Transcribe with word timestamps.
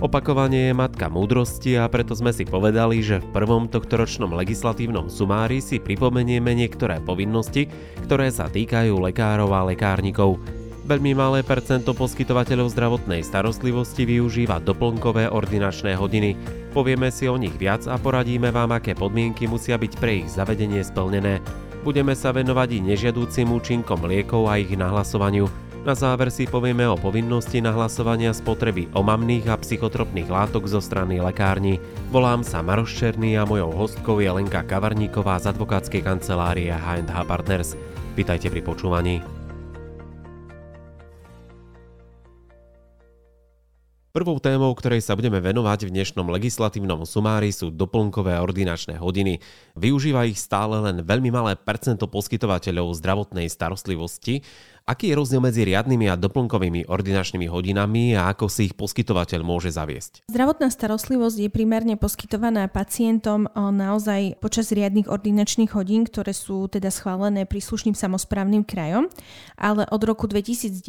Opakovanie 0.00 0.72
je 0.72 0.80
matka 0.80 1.12
múdrosti 1.12 1.76
a 1.76 1.84
preto 1.84 2.16
sme 2.16 2.32
si 2.32 2.48
povedali, 2.48 3.04
že 3.04 3.20
v 3.20 3.36
prvom 3.36 3.68
tohtoročnom 3.68 4.32
legislatívnom 4.32 5.12
sumári 5.12 5.60
si 5.60 5.76
pripomenieme 5.76 6.56
niektoré 6.56 7.04
povinnosti, 7.04 7.68
ktoré 8.08 8.32
sa 8.32 8.48
týkajú 8.48 8.96
lekárov 8.96 9.52
a 9.52 9.60
lekárnikov. 9.68 10.40
Veľmi 10.88 11.12
malé 11.12 11.44
percento 11.44 11.92
poskytovateľov 11.92 12.72
zdravotnej 12.72 13.20
starostlivosti 13.20 14.08
využíva 14.08 14.64
doplnkové 14.64 15.28
ordinačné 15.28 15.92
hodiny. 16.00 16.32
Povieme 16.72 17.12
si 17.12 17.28
o 17.28 17.36
nich 17.36 17.52
viac 17.60 17.84
a 17.84 18.00
poradíme 18.00 18.48
vám, 18.48 18.72
aké 18.72 18.96
podmienky 18.96 19.44
musia 19.44 19.76
byť 19.76 19.92
pre 20.00 20.24
ich 20.24 20.32
zavedenie 20.32 20.80
splnené. 20.80 21.44
Budeme 21.84 22.16
sa 22.16 22.32
venovať 22.32 22.80
i 22.80 22.88
nežiadúcim 22.88 23.52
účinkom 23.52 24.08
liekov 24.08 24.48
a 24.48 24.56
ich 24.56 24.72
nahlasovaniu. 24.72 25.69
Na 25.80 25.96
záver 25.96 26.28
si 26.28 26.44
povieme 26.44 26.84
o 26.84 26.92
povinnosti 26.92 27.56
nahlasovania 27.64 28.36
spotreby 28.36 28.92
omamných 28.92 29.48
a 29.48 29.56
psychotropných 29.56 30.28
látok 30.28 30.68
zo 30.68 30.76
strany 30.76 31.24
lekárni. 31.24 31.80
Volám 32.12 32.44
sa 32.44 32.60
Maroš 32.60 33.00
Černý 33.00 33.40
a 33.40 33.48
mojou 33.48 33.72
hostkou 33.72 34.20
je 34.20 34.28
Lenka 34.28 34.60
Kavarníková 34.60 35.40
z 35.40 35.56
advokátskej 35.56 36.04
kancelárie 36.04 36.68
H&H 36.68 37.16
Partners. 37.24 37.80
Vítajte 38.12 38.52
pri 38.52 38.60
počúvaní. 38.60 39.24
Prvou 44.10 44.42
témou, 44.42 44.74
ktorej 44.74 45.06
sa 45.06 45.14
budeme 45.14 45.38
venovať 45.38 45.86
v 45.86 45.94
dnešnom 45.94 46.34
legislatívnom 46.34 47.06
sumári 47.06 47.54
sú 47.54 47.70
doplnkové 47.70 48.42
ordinačné 48.42 48.98
hodiny. 48.98 49.38
Využíva 49.78 50.26
ich 50.26 50.34
stále 50.34 50.82
len 50.82 51.06
veľmi 51.06 51.30
malé 51.30 51.54
percento 51.54 52.10
poskytovateľov 52.10 52.90
zdravotnej 52.98 53.46
starostlivosti 53.46 54.42
Aký 54.90 55.14
je 55.14 55.22
rozdiel 55.22 55.38
medzi 55.38 55.62
riadnymi 55.62 56.10
a 56.10 56.18
doplnkovými 56.18 56.90
ordinačnými 56.90 57.46
hodinami 57.46 58.18
a 58.18 58.34
ako 58.34 58.50
si 58.50 58.66
ich 58.66 58.74
poskytovateľ 58.74 59.38
môže 59.46 59.70
zaviesť? 59.70 60.26
Zdravotná 60.26 60.66
starostlivosť 60.66 61.46
je 61.46 61.50
primárne 61.54 61.94
poskytovaná 61.94 62.66
pacientom 62.66 63.46
naozaj 63.54 64.42
počas 64.42 64.74
riadnych 64.74 65.06
ordinačných 65.06 65.70
hodín, 65.78 66.10
ktoré 66.10 66.34
sú 66.34 66.66
teda 66.66 66.90
schválené 66.90 67.46
príslušným 67.46 67.94
samozprávnym 67.94 68.66
krajom, 68.66 69.06
ale 69.54 69.86
od 69.94 70.02
roku 70.02 70.26
2019 70.26 70.82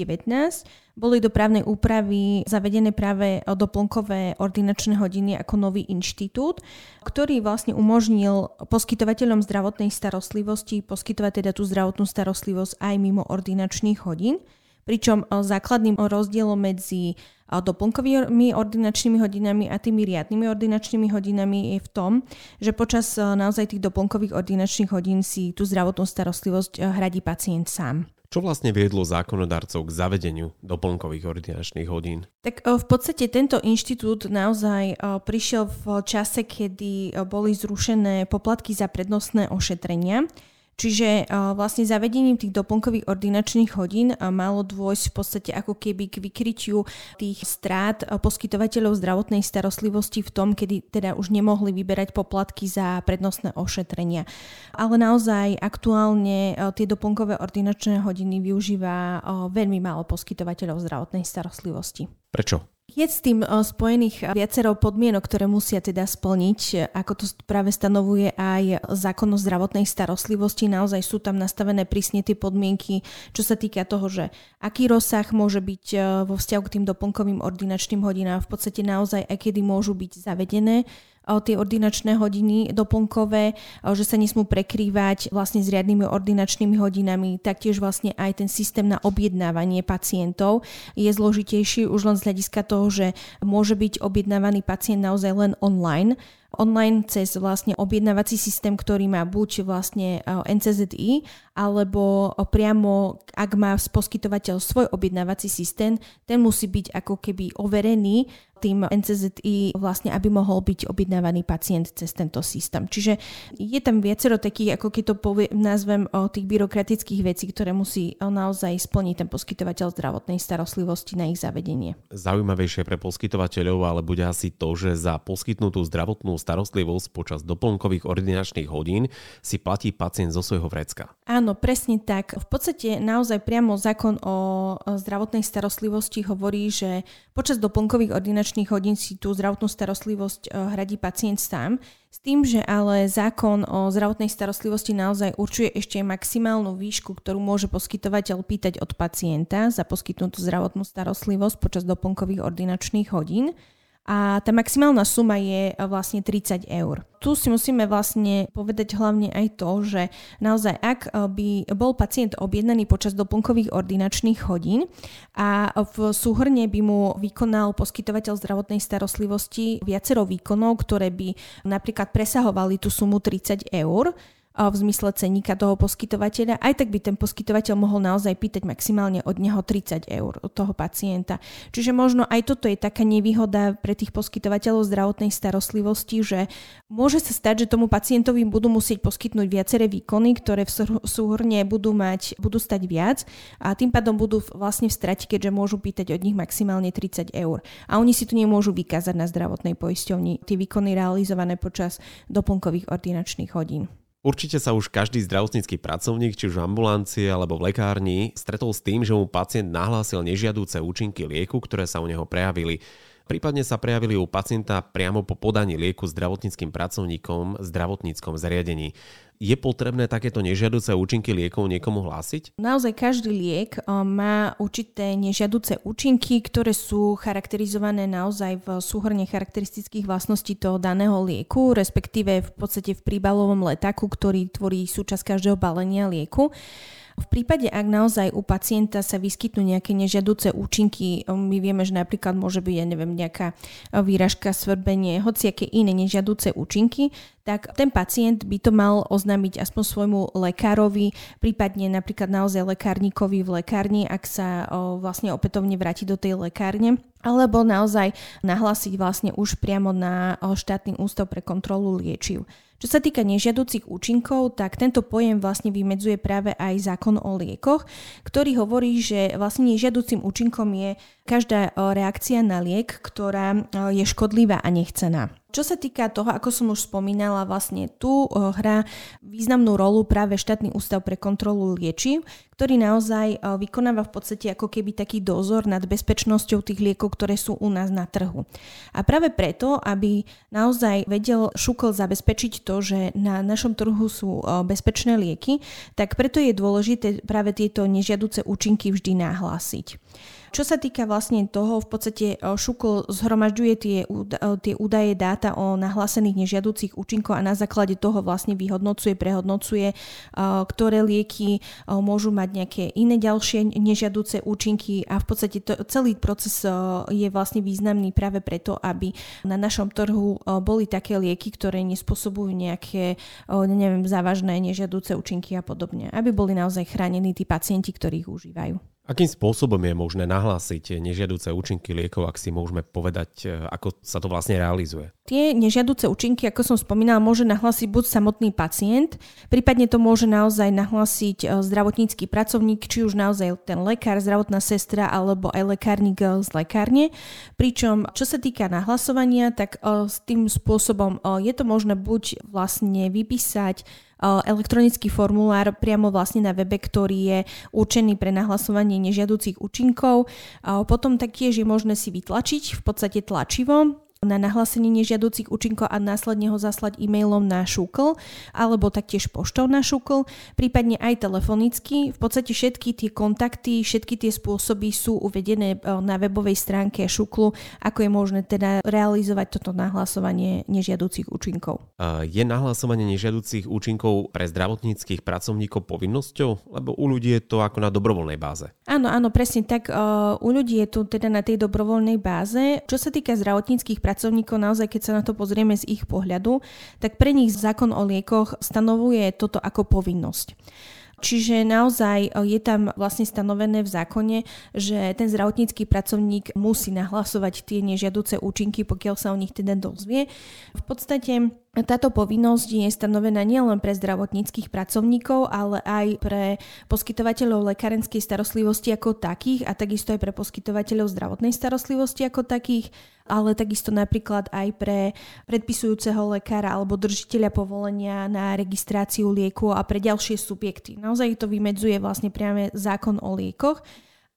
boli 0.96 1.24
do 1.24 1.32
právnej 1.32 1.64
úpravy 1.64 2.44
zavedené 2.46 2.92
práve 2.92 3.40
doplnkové 3.48 4.38
ordinačné 4.38 5.00
hodiny 5.00 5.40
ako 5.40 5.56
nový 5.58 5.88
inštitút, 5.88 6.60
ktorý 7.08 7.40
vlastne 7.40 7.72
umožnil 7.74 8.52
poskytovateľom 8.68 9.40
zdravotnej 9.42 9.90
starostlivosti 9.90 10.84
poskytovať 10.84 11.32
teda 11.42 11.52
tú 11.56 11.64
zdravotnú 11.64 12.04
starostlivosť 12.04 12.78
aj 12.84 12.96
mimo 13.00 13.24
ordinačných 13.24 14.04
hodín. 14.04 14.44
Pričom 14.82 15.30
základným 15.30 16.02
rozdielom 16.02 16.58
medzi 16.58 17.14
doplnkovými 17.52 18.58
ordinačnými 18.58 19.22
hodinami 19.22 19.70
a 19.70 19.78
tými 19.78 20.10
riadnymi 20.10 20.50
ordinačnými 20.50 21.08
hodinami 21.14 21.78
je 21.78 21.80
v 21.86 21.90
tom, 21.94 22.12
že 22.58 22.74
počas 22.74 23.14
naozaj 23.14 23.78
tých 23.78 23.84
doplnkových 23.86 24.34
ordinačných 24.34 24.90
hodín 24.90 25.22
si 25.22 25.54
tú 25.54 25.70
zdravotnú 25.70 26.08
starostlivosť 26.08 26.82
hradí 26.82 27.22
pacient 27.22 27.70
sám. 27.70 28.10
Čo 28.32 28.40
vlastne 28.40 28.72
viedlo 28.72 29.04
zákonodarcov 29.04 29.92
k 29.92 29.92
zavedeniu 29.92 30.56
doplnkových 30.64 31.28
ordinačných 31.28 31.92
hodín? 31.92 32.32
Tak 32.48 32.64
v 32.64 32.86
podstate 32.88 33.28
tento 33.28 33.60
inštitút 33.60 34.32
naozaj 34.32 34.96
prišiel 35.28 35.68
v 35.68 36.00
čase, 36.08 36.48
kedy 36.48 37.12
boli 37.28 37.52
zrušené 37.52 38.32
poplatky 38.32 38.72
za 38.72 38.88
prednostné 38.88 39.52
ošetrenia 39.52 40.32
Čiže 40.82 41.30
vlastne 41.54 41.86
zavedením 41.86 42.42
tých 42.42 42.58
doplnkových 42.58 43.06
ordinačných 43.06 43.78
hodín 43.78 44.18
malo 44.18 44.66
dôjsť 44.66 45.06
v 45.06 45.14
podstate 45.14 45.52
ako 45.54 45.78
keby 45.78 46.10
k 46.10 46.18
vykrytiu 46.18 46.90
tých 47.22 47.46
strát 47.46 48.02
poskytovateľov 48.02 48.98
zdravotnej 48.98 49.46
starostlivosti 49.46 50.26
v 50.26 50.34
tom, 50.34 50.58
kedy 50.58 50.90
teda 50.90 51.14
už 51.14 51.30
nemohli 51.30 51.70
vyberať 51.70 52.18
poplatky 52.18 52.66
za 52.66 52.98
prednostné 53.06 53.54
ošetrenia. 53.54 54.26
Ale 54.74 54.98
naozaj 54.98 55.62
aktuálne 55.62 56.58
tie 56.74 56.90
doplnkové 56.90 57.38
ordinačné 57.38 58.02
hodiny 58.02 58.42
využíva 58.42 59.22
veľmi 59.54 59.78
málo 59.78 60.02
poskytovateľov 60.10 60.82
zdravotnej 60.82 61.22
starostlivosti. 61.22 62.10
Prečo? 62.34 62.81
Je 62.92 63.08
s 63.08 63.24
tým 63.24 63.40
spojených 63.40 64.36
viacero 64.36 64.76
podmienok, 64.76 65.24
ktoré 65.24 65.48
musia 65.48 65.80
teda 65.80 66.04
splniť, 66.04 66.92
ako 66.92 67.24
to 67.24 67.26
práve 67.48 67.72
stanovuje 67.72 68.36
aj 68.36 68.84
zákon 68.92 69.32
o 69.32 69.40
zdravotnej 69.40 69.88
starostlivosti. 69.88 70.68
Naozaj 70.68 71.00
sú 71.00 71.24
tam 71.24 71.40
nastavené 71.40 71.88
prísne 71.88 72.20
tie 72.20 72.36
podmienky, 72.36 73.00
čo 73.32 73.48
sa 73.48 73.56
týka 73.56 73.88
toho, 73.88 74.12
že 74.12 74.26
aký 74.60 74.92
rozsah 74.92 75.24
môže 75.32 75.64
byť 75.64 75.86
vo 76.28 76.36
vzťahu 76.36 76.64
k 76.68 76.74
tým 76.76 76.84
doplnkovým 76.84 77.40
ordinačným 77.40 78.04
hodinám, 78.04 78.44
v 78.44 78.52
podstate 78.52 78.84
naozaj 78.84 79.24
aj 79.24 79.38
kedy 79.40 79.64
môžu 79.64 79.96
byť 79.96 80.28
zavedené 80.28 80.84
tie 81.24 81.56
ordinačné 81.56 82.18
hodiny 82.18 82.74
doplnkové, 82.74 83.54
že 83.94 84.04
sa 84.04 84.18
nesmú 84.18 84.44
prekrývať 84.44 85.30
vlastne 85.30 85.62
s 85.62 85.70
riadnymi 85.70 86.04
ordinačnými 86.04 86.76
hodinami, 86.76 87.40
taktiež 87.40 87.78
vlastne 87.80 88.12
aj 88.18 88.44
ten 88.44 88.50
systém 88.50 88.90
na 88.90 88.98
objednávanie 89.06 89.86
pacientov 89.86 90.66
je 90.98 91.08
zložitejší 91.08 91.88
už 91.88 92.02
len 92.10 92.18
z 92.18 92.26
hľadiska 92.26 92.66
toho, 92.68 92.90
že 92.90 93.08
môže 93.40 93.78
byť 93.78 94.02
objednávaný 94.02 94.66
pacient 94.66 95.06
naozaj 95.06 95.32
len 95.32 95.52
online, 95.62 96.18
online 96.60 97.08
cez 97.08 97.40
vlastne 97.40 97.72
objednávací 97.80 98.36
systém, 98.36 98.76
ktorý 98.76 99.08
má 99.08 99.24
buď 99.24 99.64
vlastne 99.64 100.20
NCZI, 100.28 101.24
alebo 101.56 102.36
priamo, 102.52 103.24
ak 103.32 103.52
má 103.56 103.80
poskytovateľ 103.80 104.60
svoj 104.60 104.92
objednávací 104.92 105.48
systém, 105.48 105.96
ten 106.28 106.44
musí 106.44 106.68
byť 106.68 106.92
ako 106.92 107.24
keby 107.24 107.56
overený 107.56 108.28
tým 108.62 108.86
NCZI 108.86 109.74
vlastne, 109.74 110.14
aby 110.14 110.30
mohol 110.30 110.62
byť 110.62 110.86
objednávaný 110.86 111.42
pacient 111.42 111.90
cez 111.90 112.14
tento 112.14 112.46
systém. 112.46 112.86
Čiže 112.86 113.18
je 113.58 113.80
tam 113.82 114.06
viacero 114.06 114.38
takých, 114.38 114.78
ako 114.78 114.94
keď 114.94 115.04
to 115.10 115.16
povie, 115.18 115.50
nazvem, 115.50 116.06
o 116.14 116.30
tých 116.30 116.46
byrokratických 116.46 117.26
vecí, 117.26 117.50
ktoré 117.50 117.74
musí 117.74 118.14
naozaj 118.22 118.78
splniť 118.78 119.16
ten 119.26 119.30
poskytovateľ 119.32 119.90
zdravotnej 119.96 120.38
starostlivosti 120.38 121.18
na 121.18 121.32
ich 121.32 121.42
zavedenie. 121.42 121.98
Zaujímavejšie 122.14 122.86
pre 122.86 123.02
poskytovateľov 123.02 123.80
ale 123.82 124.02
bude 124.06 124.22
asi 124.22 124.52
to, 124.52 124.78
že 124.78 124.94
za 124.94 125.18
poskytnutú 125.18 125.82
zdravotnú 125.88 126.36
starostlivosť 126.36 127.06
počas 127.16 127.40
doplnkových 127.48 128.04
ordinačných 128.04 128.68
hodín 128.68 129.08
si 129.40 129.56
platí 129.58 129.96
pacient 129.96 130.36
zo 130.36 130.44
svojho 130.44 130.68
vrecka. 130.68 131.16
Áno, 131.24 131.56
presne 131.56 131.96
tak. 131.96 132.36
V 132.36 132.46
podstate 132.52 133.00
naozaj 133.00 133.40
priamo 133.48 133.80
zákon 133.80 134.20
o 134.20 134.36
zdravotnej 134.84 135.42
starostlivosti 135.48 136.28
hovorí, 136.28 136.68
že 136.68 137.08
počas 137.32 137.56
doplnkových 137.56 138.12
ordinačných 138.12 138.51
nočných 138.52 138.76
hodín 138.76 139.00
si 139.00 139.16
tú 139.16 139.32
zdravotnú 139.32 139.72
starostlivosť 139.72 140.52
eh, 140.52 140.76
hradí 140.76 141.00
pacient 141.00 141.40
sám, 141.40 141.80
s 142.12 142.20
tým, 142.20 142.44
že 142.44 142.60
ale 142.68 143.08
zákon 143.08 143.64
o 143.64 143.88
zdravotnej 143.88 144.28
starostlivosti 144.28 144.92
naozaj 144.92 145.40
určuje 145.40 145.72
ešte 145.72 146.04
maximálnu 146.04 146.76
výšku, 146.76 147.16
ktorú 147.16 147.40
môže 147.40 147.72
poskytovateľ 147.72 148.44
pýtať 148.44 148.84
od 148.84 148.92
pacienta 149.00 149.72
za 149.72 149.88
poskytnutú 149.88 150.44
zdravotnú 150.44 150.84
starostlivosť 150.84 151.56
počas 151.64 151.88
doplnkových 151.88 152.44
ordinačných 152.44 153.16
hodín 153.16 153.56
a 154.02 154.42
tá 154.42 154.50
maximálna 154.50 155.06
suma 155.06 155.38
je 155.38 155.72
eh, 155.72 155.76
vlastne 155.86 156.26
30 156.26 156.66
eur. 156.66 157.06
Tu 157.22 157.38
si 157.38 157.54
musíme 157.54 157.86
vlastne 157.86 158.50
povedať 158.50 158.98
hlavne 158.98 159.30
aj 159.30 159.62
to, 159.62 159.72
že 159.86 160.02
naozaj 160.42 160.74
ak 160.82 161.00
eh, 161.06 161.30
by 161.30 161.50
bol 161.78 161.94
pacient 161.94 162.34
objednaný 162.42 162.90
počas 162.90 163.14
doplnkových 163.14 163.70
ordinačných 163.70 164.42
hodín 164.50 164.90
a 165.38 165.70
v 165.76 166.12
súhrne 166.18 166.66
by 166.66 166.82
mu 166.82 167.14
vykonal 167.22 167.78
poskytovateľ 167.78 168.42
zdravotnej 168.42 168.82
starostlivosti 168.82 169.86
viacero 169.86 170.26
výkonov, 170.26 170.82
ktoré 170.82 171.14
by 171.14 171.38
napríklad 171.70 172.10
presahovali 172.10 172.82
tú 172.82 172.90
sumu 172.90 173.22
30 173.22 173.70
eur, 173.70 174.18
v 174.58 174.76
zmysle 174.76 175.16
ceníka 175.16 175.56
toho 175.56 175.80
poskytovateľa, 175.80 176.60
aj 176.60 176.74
tak 176.84 176.92
by 176.92 177.00
ten 177.00 177.16
poskytovateľ 177.16 177.76
mohol 177.80 178.04
naozaj 178.04 178.36
pýtať 178.36 178.68
maximálne 178.68 179.24
od 179.24 179.40
neho 179.40 179.64
30 179.64 180.12
eur 180.12 180.34
od 180.44 180.52
toho 180.52 180.76
pacienta. 180.76 181.40
Čiže 181.72 181.96
možno 181.96 182.28
aj 182.28 182.52
toto 182.52 182.68
je 182.68 182.76
taká 182.76 183.08
nevýhoda 183.08 183.80
pre 183.80 183.96
tých 183.96 184.12
poskytovateľov 184.12 184.84
zdravotnej 184.92 185.32
starostlivosti, 185.32 186.20
že 186.20 186.40
môže 186.92 187.24
sa 187.24 187.32
stať, 187.32 187.66
že 187.66 187.72
tomu 187.72 187.88
pacientovi 187.88 188.44
budú 188.44 188.68
musieť 188.68 189.00
poskytnúť 189.00 189.48
viaceré 189.48 189.88
výkony, 189.88 190.36
ktoré 190.36 190.68
v 190.68 190.72
súhrne 191.08 191.64
budú 191.64 191.96
mať, 191.96 192.36
budú 192.36 192.60
stať 192.60 192.82
viac 192.92 193.24
a 193.64 193.72
tým 193.72 193.94
pádom 193.94 194.20
budú 194.20 194.44
vlastne 194.52 194.92
v 194.92 194.98
strate, 194.98 195.32
keďže 195.32 195.56
môžu 195.56 195.78
pýtať 195.80 196.12
od 196.12 196.22
nich 196.22 196.36
maximálne 196.36 196.92
30 196.92 197.32
eur. 197.32 197.64
A 197.88 198.04
oni 198.04 198.12
si 198.12 198.28
tu 198.28 198.36
nemôžu 198.36 198.76
vykázať 198.76 199.16
na 199.16 199.26
zdravotnej 199.32 199.80
poisťovni 199.80 200.44
tie 200.44 200.60
výkony 200.60 200.92
realizované 200.92 201.56
počas 201.56 202.04
doplnkových 202.28 202.92
ordinačných 202.92 203.54
hodín. 203.56 204.01
Určite 204.22 204.62
sa 204.62 204.78
už 204.78 204.94
každý 204.94 205.18
zdravotnícky 205.26 205.82
pracovník, 205.82 206.38
či 206.38 206.46
už 206.46 206.62
v 206.62 206.66
ambulancii 206.70 207.26
alebo 207.26 207.58
v 207.58 207.74
lekárni, 207.74 208.38
stretol 208.38 208.70
s 208.70 208.86
tým, 208.86 209.02
že 209.02 209.18
mu 209.18 209.26
pacient 209.26 209.74
nahlásil 209.74 210.22
nežiadúce 210.22 210.78
účinky 210.78 211.26
lieku, 211.26 211.58
ktoré 211.58 211.90
sa 211.90 211.98
u 211.98 212.06
neho 212.06 212.22
prejavili. 212.30 212.86
Prípadne 213.26 213.66
sa 213.66 213.82
prejavili 213.82 214.14
u 214.14 214.30
pacienta 214.30 214.78
priamo 214.86 215.26
po 215.26 215.34
podaní 215.34 215.74
lieku 215.74 216.06
zdravotníckým 216.06 216.70
pracovníkom 216.70 217.58
v 217.58 217.66
zdravotníckom 217.66 218.38
zariadení. 218.38 218.94
Je 219.42 219.58
potrebné 219.58 220.06
takéto 220.06 220.38
nežiaduce 220.46 220.94
účinky 220.94 221.34
liekov 221.34 221.66
niekomu 221.66 222.06
hlásiť? 222.06 222.62
Naozaj 222.62 222.94
každý 222.94 223.34
liek 223.34 223.82
má 223.90 224.54
určité 224.62 225.18
nežiaduce 225.18 225.82
účinky, 225.82 226.46
ktoré 226.46 226.78
sú 226.78 227.18
charakterizované 227.18 228.06
naozaj 228.06 228.62
v 228.62 228.78
súhrne 228.78 229.26
charakteristických 229.26 230.06
vlastností 230.06 230.54
toho 230.62 230.78
daného 230.78 231.26
lieku, 231.26 231.74
respektíve 231.74 232.46
v 232.46 232.52
podstate 232.54 232.94
v 232.94 233.02
príbalovom 233.02 233.66
letáku, 233.66 234.06
ktorý 234.06 234.46
tvorí 234.54 234.86
súčasť 234.86 235.34
každého 235.34 235.58
balenia 235.58 236.06
lieku. 236.06 236.54
V 237.20 237.26
prípade, 237.28 237.68
ak 237.68 237.86
naozaj 237.88 238.28
u 238.32 238.44
pacienta 238.44 239.04
sa 239.04 239.20
vyskytnú 239.20 239.64
nejaké 239.64 239.92
nežiaduce 239.92 240.56
účinky, 240.56 241.28
my 241.28 241.58
vieme, 241.60 241.84
že 241.84 241.96
napríklad 241.96 242.36
môže 242.36 242.64
byť, 242.64 242.76
ja 242.76 242.86
neviem, 242.88 243.16
nejaká 243.16 243.58
výražka, 243.92 244.56
svrbenie, 244.56 245.20
hociaké 245.20 245.68
iné 245.68 245.92
nežiaduce 245.92 246.56
účinky, 246.56 247.12
tak 247.42 247.74
ten 247.74 247.90
pacient 247.90 248.46
by 248.46 248.58
to 248.62 248.70
mal 248.70 249.02
oznámiť 249.10 249.60
aspoň 249.66 249.84
svojmu 249.84 250.20
lekárovi, 250.38 251.12
prípadne 251.42 251.90
napríklad 251.90 252.30
naozaj 252.30 252.64
lekárnikovi 252.78 253.42
v 253.42 253.62
lekárni, 253.62 254.06
ak 254.06 254.24
sa 254.30 254.70
o, 254.70 255.02
vlastne 255.02 255.34
opätovne 255.34 255.74
vráti 255.76 256.06
do 256.06 256.16
tej 256.16 256.38
lekárne 256.38 257.02
alebo 257.22 257.62
naozaj 257.62 258.14
nahlásiť 258.42 258.94
vlastne 258.98 259.32
už 259.38 259.62
priamo 259.62 259.94
na 259.94 260.38
štátny 260.42 260.98
ústav 260.98 261.30
pre 261.30 261.42
kontrolu 261.42 262.02
liečiv. 262.02 262.46
Čo 262.82 262.98
sa 262.98 263.00
týka 263.00 263.22
nežiaducich 263.22 263.86
účinkov, 263.86 264.58
tak 264.58 264.74
tento 264.74 265.06
pojem 265.06 265.38
vlastne 265.38 265.70
vymedzuje 265.70 266.18
práve 266.18 266.58
aj 266.58 266.90
zákon 266.90 267.22
o 267.22 267.38
liekoch, 267.38 267.86
ktorý 268.26 268.58
hovorí, 268.58 268.98
že 268.98 269.38
vlastne 269.38 269.70
nežiaducím 269.70 270.26
účinkom 270.26 270.74
je 270.74 270.98
každá 271.30 271.78
reakcia 271.78 272.42
na 272.42 272.58
liek, 272.58 272.90
ktorá 272.90 273.70
je 273.94 274.02
škodlivá 274.02 274.66
a 274.66 274.70
nechcená. 274.74 275.30
Čo 275.52 275.68
sa 275.68 275.76
týka 275.76 276.08
toho, 276.08 276.32
ako 276.32 276.48
som 276.48 276.72
už 276.72 276.88
spomínala, 276.88 277.44
vlastne 277.44 277.92
tu 277.92 278.26
eh, 278.26 278.56
hrá 278.56 278.88
významnú 279.20 279.76
rolu 279.76 280.08
práve 280.08 280.40
štátny 280.40 280.72
ústav 280.72 281.04
pre 281.04 281.20
kontrolu 281.20 281.76
liečiv, 281.76 282.24
ktorý 282.56 282.80
naozaj 282.80 283.28
eh, 283.36 283.40
vykonáva 283.60 284.08
v 284.08 284.12
podstate 284.16 284.48
ako 284.56 284.72
keby 284.72 284.96
taký 284.96 285.20
dozor 285.20 285.68
nad 285.68 285.84
bezpečnosťou 285.84 286.64
tých 286.64 286.80
liekov, 286.80 287.20
ktoré 287.20 287.36
sú 287.36 287.60
u 287.60 287.68
nás 287.68 287.92
na 287.92 288.08
trhu. 288.08 288.48
A 288.96 289.04
práve 289.04 289.28
preto, 289.28 289.76
aby 289.84 290.24
naozaj 290.56 291.04
vedel 291.12 291.52
šukol 291.52 291.92
zabezpečiť 291.92 292.64
to, 292.64 292.80
že 292.80 293.00
na 293.20 293.44
našom 293.44 293.76
trhu 293.76 294.08
sú 294.08 294.40
eh, 294.40 294.64
bezpečné 294.64 295.20
lieky, 295.20 295.60
tak 296.00 296.16
preto 296.16 296.40
je 296.40 296.56
dôležité 296.56 297.28
práve 297.28 297.52
tieto 297.52 297.84
nežiaduce 297.84 298.48
účinky 298.48 298.96
vždy 298.96 299.20
nahlásiť. 299.20 300.00
Čo 300.52 300.68
sa 300.68 300.76
týka 300.76 301.08
vlastne 301.08 301.48
toho, 301.48 301.80
v 301.80 301.88
podstate 301.88 302.28
e, 302.36 302.38
Šukl 302.44 303.08
zhromažďuje 303.08 303.74
tie, 303.80 303.98
e, 304.04 304.48
tie 304.60 304.76
údaje, 304.76 305.16
dáta 305.16 305.56
o 305.56 305.80
nahlásených 305.80 306.44
nežiaducich 306.44 307.00
účinkov 307.00 307.40
a 307.40 307.42
na 307.42 307.56
základe 307.56 307.96
toho 307.96 308.20
vlastne 308.20 308.60
vyhodnocuje, 308.60 309.16
prehodnocuje, 309.16 309.96
e, 309.96 309.96
ktoré 310.68 311.08
lieky 311.08 311.64
môžu 311.88 312.36
mať 312.36 312.50
nejaké 312.52 312.84
iné 313.00 313.16
ďalšie 313.16 313.80
nežiaduce 313.80 314.44
účinky 314.44 315.08
a 315.08 315.24
v 315.24 315.26
podstate 315.26 315.64
to, 315.64 315.80
celý 315.88 316.20
proces 316.20 316.68
je 317.08 317.28
vlastne 317.32 317.64
významný 317.64 318.12
práve 318.12 318.44
preto, 318.44 318.76
aby 318.84 319.16
na 319.48 319.56
našom 319.56 319.88
trhu 319.88 320.36
boli 320.60 320.84
také 320.84 321.16
lieky, 321.16 321.56
ktoré 321.56 321.80
nespôsobujú 321.88 322.52
nejaké, 322.52 323.16
neviem, 323.48 324.04
závažné 324.04 324.60
nežiaduce 324.60 325.16
účinky 325.16 325.56
a 325.56 325.64
podobne. 325.64 326.12
Aby 326.12 326.36
boli 326.36 326.52
naozaj 326.52 326.92
chránení 326.92 327.32
tí 327.32 327.48
pacienti, 327.48 327.96
ktorí 327.96 328.28
ich 328.28 328.30
užívajú. 328.30 328.91
Akým 329.02 329.26
spôsobom 329.26 329.82
je 329.82 329.98
možné 329.98 330.30
nahlásiť 330.30 331.02
nežiaduce 331.02 331.50
účinky 331.50 331.90
liekov, 331.90 332.30
ak 332.30 332.38
si 332.38 332.54
môžeme 332.54 332.86
povedať, 332.86 333.50
e, 333.50 333.66
ako 333.66 333.98
sa 333.98 334.22
to 334.22 334.30
vlastne 334.30 334.62
realizuje? 334.62 335.10
Tie 335.26 335.58
nežiaduce 335.58 336.06
účinky, 336.06 336.46
ako 336.46 336.62
som 336.62 336.78
spomínala, 336.78 337.18
môže 337.18 337.42
nahlásiť 337.42 337.90
buď 337.90 338.06
samotný 338.06 338.54
pacient, 338.54 339.18
prípadne 339.50 339.90
to 339.90 339.98
môže 339.98 340.30
naozaj 340.30 340.70
nahlásiť 340.70 341.38
e, 341.42 341.48
zdravotnícky 341.66 342.30
pracovník, 342.30 342.86
či 342.86 343.02
už 343.02 343.18
naozaj 343.18 343.66
ten 343.66 343.82
lekár, 343.82 344.22
zdravotná 344.22 344.62
sestra 344.62 345.10
alebo 345.10 345.50
aj 345.50 345.74
lekárnik 345.74 346.22
e, 346.22 346.46
z 346.46 346.50
lekárne. 346.54 347.10
Pričom, 347.58 348.06
čo 348.14 348.30
sa 348.30 348.38
týka 348.38 348.70
nahlasovania, 348.70 349.50
tak 349.50 349.82
s 349.82 350.22
tým 350.30 350.46
spôsobom 350.46 351.18
je 351.42 351.54
to 351.58 351.66
možné 351.66 351.98
buď 351.98 352.46
vlastne 352.46 353.10
vypísať 353.10 353.82
elektronický 354.22 355.10
formulár 355.10 355.78
priamo 355.78 356.10
vlastne 356.10 356.46
na 356.46 356.54
webe, 356.54 356.78
ktorý 356.78 357.20
je 357.22 357.40
určený 357.74 358.18
pre 358.18 358.30
nahlasovanie 358.34 358.98
nežiaducich 359.02 359.62
účinkov. 359.62 360.30
Potom 360.90 361.18
taktiež 361.22 361.58
je 361.58 361.66
možné 361.66 361.94
si 361.94 362.14
vytlačiť 362.14 362.78
v 362.78 362.82
podstate 362.82 363.22
tlačivo 363.26 364.01
na 364.22 364.38
nahlásenie 364.38 364.94
nežiaducich 365.02 365.50
účinkov 365.50 365.90
a 365.90 365.98
následne 365.98 366.54
ho 366.54 366.58
zaslať 366.62 367.02
e-mailom 367.02 367.42
na 367.42 367.66
šúkl 367.66 368.22
alebo 368.54 368.94
taktiež 368.94 369.34
poštou 369.34 369.66
na 369.66 369.82
šúkl, 369.82 370.30
prípadne 370.54 370.94
aj 371.02 371.26
telefonicky. 371.26 372.14
V 372.14 372.20
podstate 372.22 372.54
všetky 372.54 372.94
tie 372.94 373.10
kontakty, 373.10 373.82
všetky 373.82 374.22
tie 374.22 374.30
spôsoby 374.30 374.94
sú 374.94 375.18
uvedené 375.18 375.74
e, 375.74 375.78
na 376.06 376.22
webovej 376.22 376.54
stránke 376.54 377.10
šúklu, 377.10 377.58
ako 377.82 378.00
je 378.06 378.10
možné 378.14 378.46
teda 378.46 378.86
realizovať 378.86 379.58
toto 379.58 379.74
nahlasovanie 379.74 380.70
nežiaducich 380.70 381.26
účinkov. 381.26 381.82
Je 382.22 382.46
nahlasovanie 382.46 383.10
nežiaducich 383.18 383.66
účinkov 383.66 384.38
pre 384.38 384.46
zdravotníckých 384.46 385.26
pracovníkov 385.26 385.90
povinnosťou? 385.90 386.70
Lebo 386.70 386.94
u 386.94 387.06
ľudí 387.10 387.34
je 387.34 387.42
to 387.42 387.66
ako 387.66 387.82
na 387.82 387.90
dobrovoľnej 387.90 388.38
báze. 388.38 388.70
Áno, 388.86 389.10
áno, 389.10 389.34
presne 389.34 389.66
tak. 389.66 389.90
E, 389.90 389.98
u 390.38 390.50
ľudí 390.54 390.78
je 390.78 390.94
to 390.94 391.10
teda 391.10 391.26
na 391.26 391.42
tej 391.42 391.58
dobrovoľnej 391.58 392.22
báze. 392.22 392.86
Čo 392.86 393.02
sa 393.02 393.10
týka 393.10 393.34
zdravotníckých 393.34 393.98
pracovníkov, 393.98 394.11
naozaj 394.58 394.88
keď 394.88 395.02
sa 395.02 395.14
na 395.18 395.24
to 395.24 395.34
pozrieme 395.38 395.76
z 395.78 395.88
ich 395.88 396.04
pohľadu, 396.08 396.60
tak 397.00 397.16
pre 397.16 397.32
nich 397.32 397.54
zákon 397.54 397.94
o 397.94 398.04
liekoch 398.06 398.58
stanovuje 398.60 399.32
toto 399.36 399.58
ako 399.58 399.88
povinnosť. 399.88 400.56
Čiže 401.22 401.62
naozaj 401.70 402.34
je 402.34 402.60
tam 402.60 402.90
vlastne 402.98 403.30
stanovené 403.30 403.86
v 403.86 403.94
zákone, 403.94 404.38
že 404.74 405.14
ten 405.14 405.30
zdravotnícky 405.30 405.86
pracovník 405.86 406.58
musí 406.58 406.90
nahlasovať 406.90 407.62
tie 407.62 407.86
nežiaduce 407.86 408.42
účinky, 408.42 408.82
pokiaľ 408.82 409.16
sa 409.22 409.30
o 409.30 409.38
nich 409.38 409.54
teda 409.54 409.78
dozvie. 409.78 410.26
V 410.74 410.84
podstate 410.90 411.54
táto 411.72 412.12
povinnosť 412.12 412.84
je 412.84 412.92
stanovená 412.92 413.48
nielen 413.48 413.80
pre 413.80 413.96
zdravotníckých 413.96 414.68
pracovníkov, 414.68 415.48
ale 415.48 415.80
aj 415.88 416.08
pre 416.20 416.44
poskytovateľov 416.92 417.72
lekárenskej 417.72 418.20
starostlivosti 418.20 418.92
ako 418.92 419.16
takých 419.16 419.64
a 419.64 419.72
takisto 419.72 420.12
aj 420.12 420.20
pre 420.20 420.36
poskytovateľov 420.36 421.08
zdravotnej 421.16 421.56
starostlivosti 421.56 422.28
ako 422.28 422.44
takých, 422.44 422.92
ale 423.24 423.56
takisto 423.56 423.88
napríklad 423.96 424.52
aj 424.52 424.68
pre 424.76 425.16
predpisujúceho 425.48 426.36
lekára 426.36 426.76
alebo 426.76 427.00
držiteľa 427.00 427.56
povolenia 427.56 428.28
na 428.28 428.52
registráciu 428.60 429.32
lieku 429.32 429.72
a 429.72 429.80
pre 429.88 430.04
ďalšie 430.04 430.36
subjekty. 430.36 431.00
Naozaj 431.00 431.40
to 431.40 431.48
vymedzuje 431.48 432.04
vlastne 432.04 432.36
priame 432.36 432.68
zákon 432.76 433.16
o 433.24 433.32
liekoch 433.40 433.80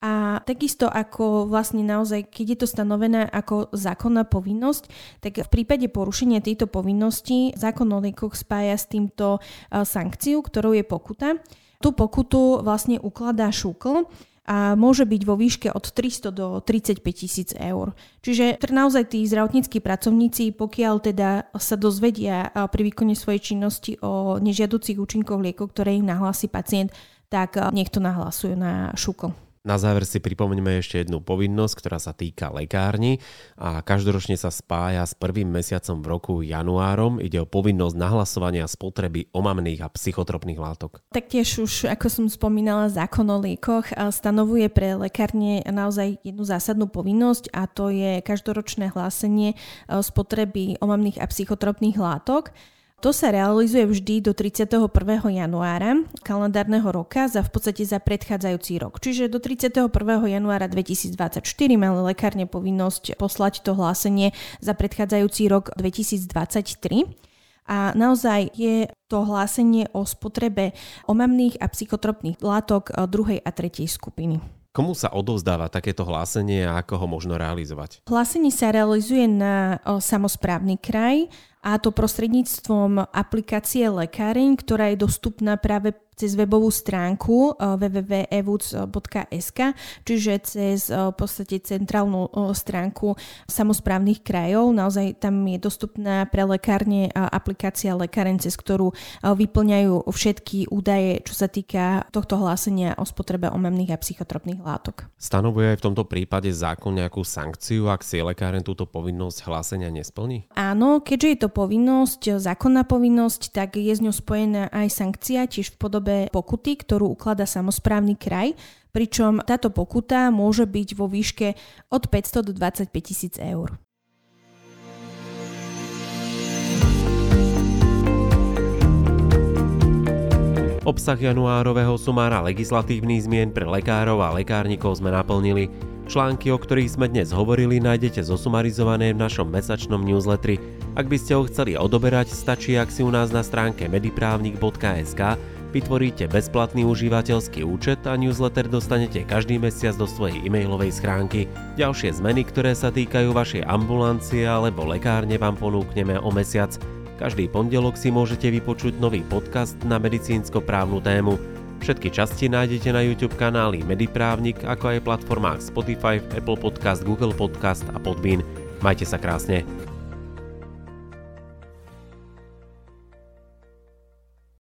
a 0.05 0.45
takisto 0.45 0.85
ako 0.85 1.49
vlastne 1.49 1.81
naozaj, 1.81 2.29
keď 2.29 2.47
je 2.53 2.59
to 2.61 2.67
stanovené 2.69 3.25
ako 3.25 3.73
zákonná 3.73 4.29
povinnosť, 4.29 4.93
tak 5.25 5.41
v 5.41 5.49
prípade 5.49 5.89
porušenia 5.89 6.45
tejto 6.45 6.69
povinnosti 6.69 7.57
zákon 7.57 7.89
o 7.89 8.05
liekoch 8.05 8.37
spája 8.37 8.77
s 8.77 8.85
týmto 8.85 9.41
sankciu, 9.73 10.45
ktorou 10.45 10.77
je 10.77 10.85
pokuta. 10.85 11.41
Tú 11.81 11.97
pokutu 11.97 12.61
vlastne 12.61 13.01
ukladá 13.01 13.49
šúkl 13.49 14.05
a 14.45 14.77
môže 14.77 15.09
byť 15.09 15.23
vo 15.25 15.41
výške 15.41 15.73
od 15.73 15.89
300 15.89 16.37
do 16.37 16.61
35 16.61 17.01
tisíc 17.01 17.57
eur. 17.57 17.97
Čiže 18.21 18.61
naozaj 18.61 19.17
tí 19.17 19.25
zdravotníckí 19.25 19.81
pracovníci, 19.81 20.53
pokiaľ 20.53 20.95
teda 21.01 21.49
sa 21.57 21.81
dozvedia 21.81 22.53
pri 22.53 22.93
výkone 22.93 23.17
svojej 23.17 23.57
činnosti 23.57 23.97
o 24.05 24.37
nežiaducich 24.37 25.01
účinkoch 25.01 25.41
liekov, 25.41 25.73
ktoré 25.73 25.97
im 25.97 26.13
nahlási 26.13 26.53
pacient, 26.53 26.93
tak 27.33 27.57
nech 27.73 27.89
to 27.89 28.05
nahlasujú 28.05 28.53
na 28.53 28.93
šúkol. 28.93 29.33
Na 29.65 29.81
záver 29.81 30.05
si 30.05 30.21
pripomeňme 30.21 30.77
ešte 30.77 31.01
jednu 31.01 31.25
povinnosť, 31.25 31.75
ktorá 31.81 31.97
sa 31.97 32.13
týka 32.13 32.53
lekárni 32.53 33.25
a 33.57 33.81
každoročne 33.81 34.37
sa 34.37 34.53
spája 34.53 35.01
s 35.01 35.17
prvým 35.17 35.49
mesiacom 35.49 36.05
v 36.05 36.07
roku 36.13 36.35
januárom. 36.45 37.17
Ide 37.17 37.41
o 37.41 37.49
povinnosť 37.49 37.97
nahlasovania 37.97 38.69
spotreby 38.69 39.33
omamných 39.33 39.81
a 39.81 39.89
psychotropných 39.89 40.61
látok. 40.61 41.01
Taktiež 41.17 41.65
už, 41.65 41.89
ako 41.89 42.07
som 42.13 42.27
spomínala, 42.29 42.93
zákon 42.93 43.25
o 43.25 43.41
liekoch 43.41 43.89
stanovuje 44.13 44.69
pre 44.69 45.01
lekárne 45.01 45.65
naozaj 45.65 46.21
jednu 46.21 46.45
zásadnú 46.45 46.85
povinnosť 46.93 47.49
a 47.57 47.65
to 47.65 47.89
je 47.89 48.21
každoročné 48.21 48.93
hlásenie 48.93 49.57
spotreby 49.89 50.77
omamných 50.85 51.17
a 51.17 51.25
psychotropných 51.25 51.97
látok. 51.97 52.53
To 53.03 53.11
sa 53.13 53.35
realizuje 53.35 53.85
vždy 53.85 54.15
do 54.25 54.33
31. 54.33 54.87
januára 55.29 56.05
kalendárneho 56.25 56.89
roka 56.89 57.29
za 57.29 57.43
v 57.43 57.51
podstate 57.51 57.85
za 57.85 58.01
predchádzajúci 58.01 58.81
rok. 58.81 59.03
Čiže 59.03 59.29
do 59.29 59.43
31. 59.43 59.91
januára 60.25 60.71
2024 60.71 61.45
mali 61.75 62.01
lekárne 62.01 62.49
povinnosť 62.49 63.19
poslať 63.21 63.67
to 63.67 63.77
hlásenie 63.77 64.33
za 64.65 64.73
predchádzajúci 64.73 65.53
rok 65.53 65.75
2023. 65.77 67.13
A 67.65 67.97
naozaj 67.97 68.53
je 68.57 68.89
to 69.09 69.25
hlásenie 69.25 69.89
o 69.97 70.05
spotrebe 70.05 70.77
omamných 71.09 71.61
a 71.61 71.69
psychotropných 71.69 72.41
látok 72.45 72.93
druhej 73.09 73.41
a 73.41 73.51
tretej 73.53 73.89
skupiny. 73.89 74.41
Komu 74.75 74.91
sa 74.91 75.15
odovzdáva 75.15 75.71
takéto 75.71 76.03
hlásenie 76.03 76.67
a 76.67 76.83
ako 76.83 76.99
ho 76.99 77.07
možno 77.07 77.39
realizovať? 77.39 78.03
Hlásenie 78.11 78.51
sa 78.51 78.75
realizuje 78.75 79.31
na 79.31 79.79
o, 79.87 80.03
samozprávny 80.03 80.83
kraj 80.83 81.31
a 81.65 81.81
to 81.81 81.97
prostredníctvom 81.97 83.09
aplikácie 83.09 83.89
Lekáreň, 83.89 84.61
ktorá 84.61 84.93
je 84.93 85.01
dostupná 85.01 85.57
práve 85.57 85.97
cez 86.15 86.39
webovú 86.39 86.71
stránku 86.71 87.59
eh, 87.59 87.77
www.evuc.sk, 87.79 89.61
čiže 90.07 90.33
cez 90.47 90.89
eh, 90.89 91.11
v 91.11 91.15
podstate 91.15 91.61
centrálnu 91.61 92.31
eh, 92.31 92.55
stránku 92.55 93.19
samozprávnych 93.51 94.23
krajov. 94.23 94.71
Naozaj 94.73 95.21
tam 95.21 95.43
je 95.47 95.59
dostupná 95.59 96.27
pre 96.31 96.47
lekárne 96.47 97.11
aplikácia 97.15 97.93
Lekáren, 97.95 98.41
cez 98.41 98.57
ktorú 98.57 98.95
vyplňajú 99.23 100.09
všetky 100.09 100.71
údaje, 100.71 101.21
čo 101.27 101.35
sa 101.35 101.49
týka 101.51 102.09
tohto 102.11 102.39
hlásenia 102.41 102.97
o 102.99 103.05
spotrebe 103.05 103.51
omemných 103.51 103.95
a 103.95 104.01
psychotropných 104.01 104.61
látok. 104.63 105.07
Stanovuje 105.19 105.75
aj 105.75 105.79
v 105.81 105.85
tomto 105.91 106.05
prípade 106.09 106.51
zákon 106.51 106.95
nejakú 106.97 107.23
sankciu, 107.23 107.91
ak 107.91 108.03
si 108.03 108.21
lekáren 108.21 108.65
túto 108.65 108.89
povinnosť 108.89 109.47
hlásenia 109.47 109.91
nesplní? 109.93 110.49
Áno, 110.55 111.01
keďže 111.01 111.29
je 111.29 111.39
to 111.39 111.51
povinnosť, 111.51 112.23
zákonná 112.41 112.83
povinnosť, 112.87 113.43
tak 113.53 113.77
je 113.77 113.93
s 113.93 114.01
ňou 114.03 114.15
spojená 114.15 114.71
aj 114.71 114.89
sankcia, 114.91 115.47
tiež 115.49 115.75
v 115.75 115.81
podobe 115.81 116.04
podobe 116.05 116.29
pokuty, 116.29 116.77
ktorú 116.77 117.17
ukladá 117.17 117.49
samozprávny 117.49 118.21
kraj, 118.21 118.53
pričom 118.93 119.41
táto 119.41 119.73
pokuta 119.73 120.29
môže 120.29 120.69
byť 120.69 120.89
vo 120.93 121.09
výške 121.09 121.57
od 121.89 122.13
500 122.13 122.45
do 122.45 122.53
25 122.53 122.93
tisíc 123.01 123.35
eur. 123.41 123.81
Obsah 130.85 131.17
januárového 131.17 131.97
sumára 131.97 132.45
legislatívnych 132.45 133.25
zmien 133.25 133.49
pre 133.49 133.65
lekárov 133.65 134.21
a 134.21 134.37
lekárnikov 134.37 135.01
sme 135.01 135.09
naplnili. 135.09 135.73
Články, 136.05 136.53
o 136.53 136.61
ktorých 136.61 137.01
sme 137.01 137.09
dnes 137.09 137.33
hovorili, 137.33 137.81
nájdete 137.81 138.21
zosumarizované 138.21 139.17
v 139.17 139.25
našom 139.25 139.49
mesačnom 139.49 140.05
newsletteri. 140.05 140.61
Ak 140.93 141.09
by 141.09 141.17
ste 141.17 141.41
ho 141.41 141.49
chceli 141.49 141.81
odoberať, 141.81 142.29
stačí, 142.37 142.77
ak 142.77 142.93
si 142.93 143.01
u 143.01 143.09
nás 143.09 143.33
na 143.33 143.41
stránke 143.41 143.89
mediprávnik.sk 143.89 145.41
Vytvoríte 145.75 146.31
bezplatný 146.31 146.87
užívateľský 146.87 147.67
účet 147.67 147.99
a 148.07 148.15
newsletter 148.15 148.71
dostanete 148.71 149.27
každý 149.27 149.59
mesiac 149.59 149.99
do 149.99 150.07
svojej 150.07 150.39
e-mailovej 150.47 151.03
schránky. 151.03 151.51
Ďalšie 151.75 152.15
zmeny, 152.23 152.47
ktoré 152.47 152.79
sa 152.79 152.95
týkajú 152.95 153.35
vašej 153.35 153.67
ambulancie 153.67 154.47
alebo 154.47 154.87
lekárne 154.87 155.35
vám 155.35 155.59
ponúkneme 155.59 156.15
o 156.23 156.31
mesiac. 156.31 156.71
Každý 157.19 157.51
pondelok 157.51 157.99
si 157.99 158.15
môžete 158.15 158.55
vypočuť 158.55 159.03
nový 159.03 159.27
podcast 159.27 159.75
na 159.83 159.99
medicínsko-právnu 159.99 161.03
tému. 161.03 161.43
Všetky 161.83 162.07
časti 162.15 162.47
nájdete 162.47 162.95
na 162.95 163.03
YouTube 163.03 163.35
kanáli 163.35 163.83
Mediprávnik, 163.83 164.63
ako 164.63 164.95
aj 164.95 165.05
platformách 165.11 165.59
Spotify, 165.59 166.23
Apple 166.39 166.55
Podcast, 166.55 167.03
Google 167.03 167.35
Podcast 167.35 167.83
a 167.91 167.99
Podbean. 167.99 168.47
Majte 168.79 169.11
sa 169.11 169.19
krásne. 169.19 169.67